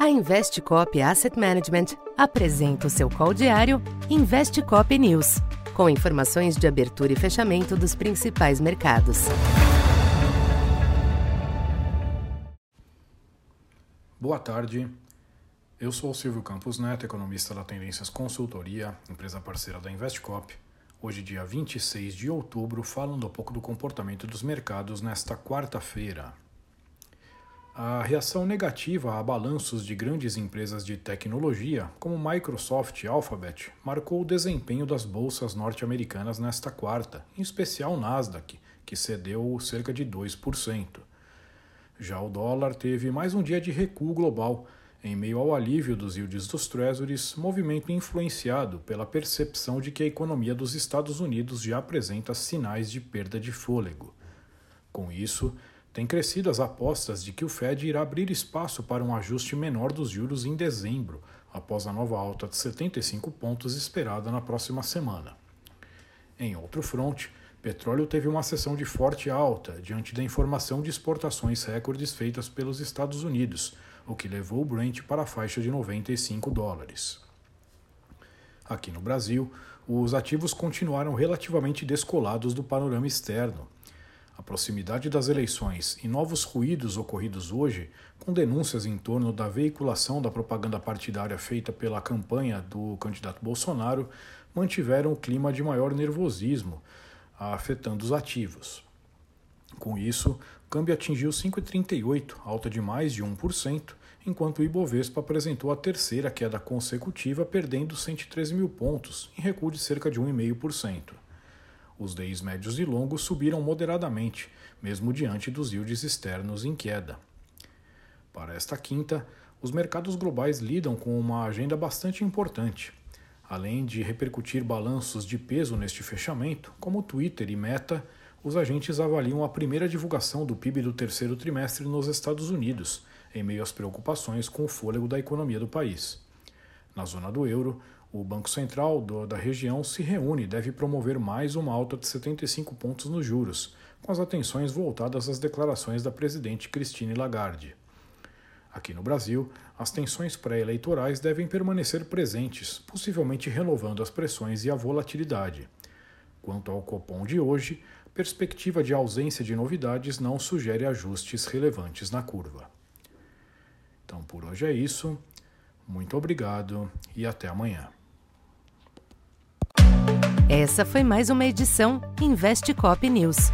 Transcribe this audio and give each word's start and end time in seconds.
A 0.00 0.08
Investcop 0.08 0.98
Asset 1.02 1.38
Management 1.38 1.94
apresenta 2.16 2.86
o 2.86 2.90
seu 2.90 3.10
call 3.10 3.34
diário 3.34 3.82
Investcop 4.08 4.98
News, 4.98 5.42
com 5.74 5.90
informações 5.90 6.56
de 6.56 6.66
abertura 6.66 7.12
e 7.12 7.16
fechamento 7.16 7.76
dos 7.76 7.94
principais 7.94 8.62
mercados. 8.62 9.26
Boa 14.18 14.38
tarde. 14.38 14.88
Eu 15.78 15.92
sou 15.92 16.12
o 16.12 16.14
Silvio 16.14 16.40
Campos 16.40 16.78
Neto, 16.78 17.04
economista 17.04 17.54
da 17.54 17.62
Tendências 17.62 18.08
Consultoria, 18.08 18.96
empresa 19.10 19.38
parceira 19.38 19.78
da 19.78 19.90
Investcop. 19.90 20.54
Hoje, 21.02 21.20
dia 21.20 21.44
26 21.44 22.14
de 22.14 22.30
outubro, 22.30 22.82
falando 22.82 23.26
um 23.26 23.30
pouco 23.30 23.52
do 23.52 23.60
comportamento 23.60 24.26
dos 24.26 24.42
mercados 24.42 25.02
nesta 25.02 25.36
quarta-feira. 25.36 26.32
A 27.72 28.02
reação 28.02 28.44
negativa 28.44 29.14
a 29.14 29.22
balanços 29.22 29.86
de 29.86 29.94
grandes 29.94 30.36
empresas 30.36 30.84
de 30.84 30.96
tecnologia, 30.96 31.88
como 32.00 32.18
Microsoft 32.18 33.04
e 33.04 33.06
Alphabet, 33.06 33.70
marcou 33.84 34.22
o 34.22 34.24
desempenho 34.24 34.84
das 34.84 35.04
bolsas 35.04 35.54
norte-americanas 35.54 36.40
nesta 36.40 36.68
quarta, 36.70 37.24
em 37.38 37.42
especial 37.42 37.96
Nasdaq, 37.96 38.58
que 38.84 38.96
cedeu 38.96 39.56
cerca 39.60 39.92
de 39.92 40.04
2%. 40.04 40.86
Já 41.98 42.20
o 42.20 42.28
dólar 42.28 42.74
teve 42.74 43.08
mais 43.08 43.34
um 43.34 43.42
dia 43.42 43.60
de 43.60 43.70
recuo 43.70 44.12
global, 44.14 44.66
em 45.02 45.14
meio 45.14 45.38
ao 45.38 45.54
alívio 45.54 45.94
dos 45.94 46.16
yields 46.16 46.48
dos 46.48 46.66
Treasuries, 46.66 47.36
movimento 47.36 47.92
influenciado 47.92 48.80
pela 48.80 49.06
percepção 49.06 49.80
de 49.80 49.92
que 49.92 50.02
a 50.02 50.06
economia 50.06 50.56
dos 50.56 50.74
Estados 50.74 51.20
Unidos 51.20 51.62
já 51.62 51.78
apresenta 51.78 52.34
sinais 52.34 52.90
de 52.90 53.00
perda 53.00 53.38
de 53.38 53.52
fôlego. 53.52 54.12
Com 54.92 55.12
isso, 55.12 55.54
tem 55.92 56.06
crescido 56.06 56.48
as 56.48 56.60
apostas 56.60 57.22
de 57.22 57.32
que 57.32 57.44
o 57.44 57.48
Fed 57.48 57.86
irá 57.86 58.02
abrir 58.02 58.30
espaço 58.30 58.82
para 58.82 59.02
um 59.02 59.14
ajuste 59.14 59.56
menor 59.56 59.92
dos 59.92 60.10
juros 60.10 60.44
em 60.44 60.54
dezembro, 60.54 61.20
após 61.52 61.86
a 61.86 61.92
nova 61.92 62.16
alta 62.16 62.46
de 62.46 62.56
75 62.56 63.30
pontos 63.32 63.76
esperada 63.76 64.30
na 64.30 64.40
próxima 64.40 64.84
semana. 64.84 65.36
Em 66.38 66.54
outro 66.54 66.80
fronte, 66.80 67.32
petróleo 67.60 68.06
teve 68.06 68.28
uma 68.28 68.42
sessão 68.42 68.76
de 68.76 68.84
forte 68.84 69.28
alta 69.28 69.80
diante 69.82 70.14
da 70.14 70.22
informação 70.22 70.80
de 70.80 70.88
exportações 70.88 71.64
recordes 71.64 72.14
feitas 72.14 72.48
pelos 72.48 72.78
Estados 72.78 73.24
Unidos, 73.24 73.74
o 74.06 74.14
que 74.14 74.28
levou 74.28 74.62
o 74.62 74.64
Brent 74.64 75.02
para 75.02 75.22
a 75.22 75.26
faixa 75.26 75.60
de 75.60 75.70
95 75.70 76.50
dólares. 76.50 77.20
Aqui 78.64 78.92
no 78.92 79.00
Brasil, 79.00 79.52
os 79.88 80.14
ativos 80.14 80.54
continuaram 80.54 81.14
relativamente 81.14 81.84
descolados 81.84 82.54
do 82.54 82.62
panorama 82.62 83.08
externo 83.08 83.66
a 84.40 84.42
proximidade 84.42 85.10
das 85.10 85.28
eleições 85.28 85.98
e 86.02 86.08
novos 86.08 86.44
ruídos 86.44 86.96
ocorridos 86.96 87.52
hoje, 87.52 87.90
com 88.18 88.32
denúncias 88.32 88.86
em 88.86 88.96
torno 88.96 89.34
da 89.34 89.46
veiculação 89.50 90.22
da 90.22 90.30
propaganda 90.30 90.80
partidária 90.80 91.36
feita 91.36 91.70
pela 91.70 92.00
campanha 92.00 92.62
do 92.62 92.96
candidato 92.96 93.44
Bolsonaro, 93.44 94.08
mantiveram 94.54 95.12
o 95.12 95.16
clima 95.16 95.52
de 95.52 95.62
maior 95.62 95.94
nervosismo, 95.94 96.82
afetando 97.38 98.02
os 98.02 98.12
ativos. 98.12 98.82
Com 99.78 99.98
isso, 99.98 100.30
o 100.66 100.70
câmbio 100.70 100.94
atingiu 100.94 101.28
5,38, 101.28 102.36
alta 102.42 102.70
de 102.70 102.80
mais 102.80 103.12
de 103.12 103.22
1%, 103.22 103.92
enquanto 104.26 104.60
o 104.60 104.64
Ibovespa 104.64 105.20
apresentou 105.20 105.70
a 105.70 105.76
terceira 105.76 106.30
queda 106.30 106.58
consecutiva, 106.58 107.44
perdendo 107.44 107.94
113 107.94 108.54
mil 108.54 108.70
pontos, 108.70 109.30
em 109.36 109.42
recuo 109.42 109.70
de 109.70 109.78
cerca 109.78 110.10
de 110.10 110.18
1,5%. 110.18 111.19
Os 112.00 112.14
DIs 112.14 112.40
médios 112.40 112.78
e 112.78 112.84
longos 112.86 113.20
subiram 113.20 113.60
moderadamente, 113.60 114.48
mesmo 114.80 115.12
diante 115.12 115.50
dos 115.50 115.70
yields 115.70 116.02
externos 116.02 116.64
em 116.64 116.74
queda. 116.74 117.18
Para 118.32 118.54
esta 118.54 118.74
quinta, 118.74 119.26
os 119.60 119.70
mercados 119.70 120.16
globais 120.16 120.60
lidam 120.60 120.96
com 120.96 121.20
uma 121.20 121.44
agenda 121.44 121.76
bastante 121.76 122.24
importante. 122.24 122.90
Além 123.46 123.84
de 123.84 124.00
repercutir 124.00 124.64
balanços 124.64 125.26
de 125.26 125.36
peso 125.36 125.76
neste 125.76 126.02
fechamento, 126.02 126.72
como 126.80 127.02
Twitter 127.02 127.50
e 127.50 127.54
Meta, 127.54 128.02
os 128.42 128.56
agentes 128.56 128.98
avaliam 128.98 129.44
a 129.44 129.48
primeira 129.50 129.86
divulgação 129.86 130.46
do 130.46 130.56
PIB 130.56 130.80
do 130.80 130.94
terceiro 130.94 131.36
trimestre 131.36 131.84
nos 131.84 132.06
Estados 132.06 132.48
Unidos, 132.48 133.04
em 133.34 133.42
meio 133.42 133.62
às 133.62 133.72
preocupações 133.72 134.48
com 134.48 134.64
o 134.64 134.68
fôlego 134.68 135.06
da 135.06 135.18
economia 135.18 135.60
do 135.60 135.68
país. 135.68 136.18
Na 136.96 137.04
zona 137.04 137.30
do 137.30 137.46
euro, 137.46 137.78
o 138.12 138.24
Banco 138.24 138.50
Central 138.50 139.00
do, 139.00 139.24
da 139.24 139.36
região 139.36 139.84
se 139.84 140.02
reúne 140.02 140.42
e 140.42 140.46
deve 140.46 140.72
promover 140.72 141.18
mais 141.18 141.54
uma 141.54 141.72
alta 141.72 141.96
de 141.96 142.08
75 142.08 142.74
pontos 142.74 143.06
nos 143.06 143.24
juros, 143.24 143.76
com 144.02 144.10
as 144.10 144.18
atenções 144.18 144.72
voltadas 144.72 145.28
às 145.28 145.38
declarações 145.38 146.02
da 146.02 146.10
presidente 146.10 146.68
Christine 146.68 147.14
Lagarde. 147.14 147.76
Aqui 148.72 148.92
no 148.92 149.02
Brasil, 149.02 149.50
as 149.78 149.90
tensões 149.90 150.36
pré-eleitorais 150.36 151.20
devem 151.20 151.46
permanecer 151.46 152.04
presentes, 152.04 152.78
possivelmente 152.80 153.48
renovando 153.48 154.02
as 154.02 154.10
pressões 154.10 154.64
e 154.64 154.70
a 154.70 154.74
volatilidade. 154.74 155.68
Quanto 156.42 156.72
ao 156.72 156.82
Copom 156.82 157.24
de 157.24 157.38
hoje, 157.38 157.82
perspectiva 158.12 158.82
de 158.82 158.92
ausência 158.92 159.44
de 159.44 159.54
novidades 159.54 160.18
não 160.18 160.38
sugere 160.38 160.84
ajustes 160.84 161.46
relevantes 161.46 162.10
na 162.10 162.22
curva. 162.22 162.68
Então 164.04 164.22
por 164.22 164.44
hoje 164.44 164.66
é 164.66 164.72
isso. 164.72 165.16
Muito 165.86 166.16
obrigado 166.16 166.90
e 167.14 167.24
até 167.24 167.48
amanhã. 167.48 167.88
Essa 170.52 170.84
foi 170.84 171.04
mais 171.04 171.30
uma 171.30 171.44
edição 171.44 172.02
Investe 172.20 172.74
Cop 172.74 173.08
News. 173.08 173.52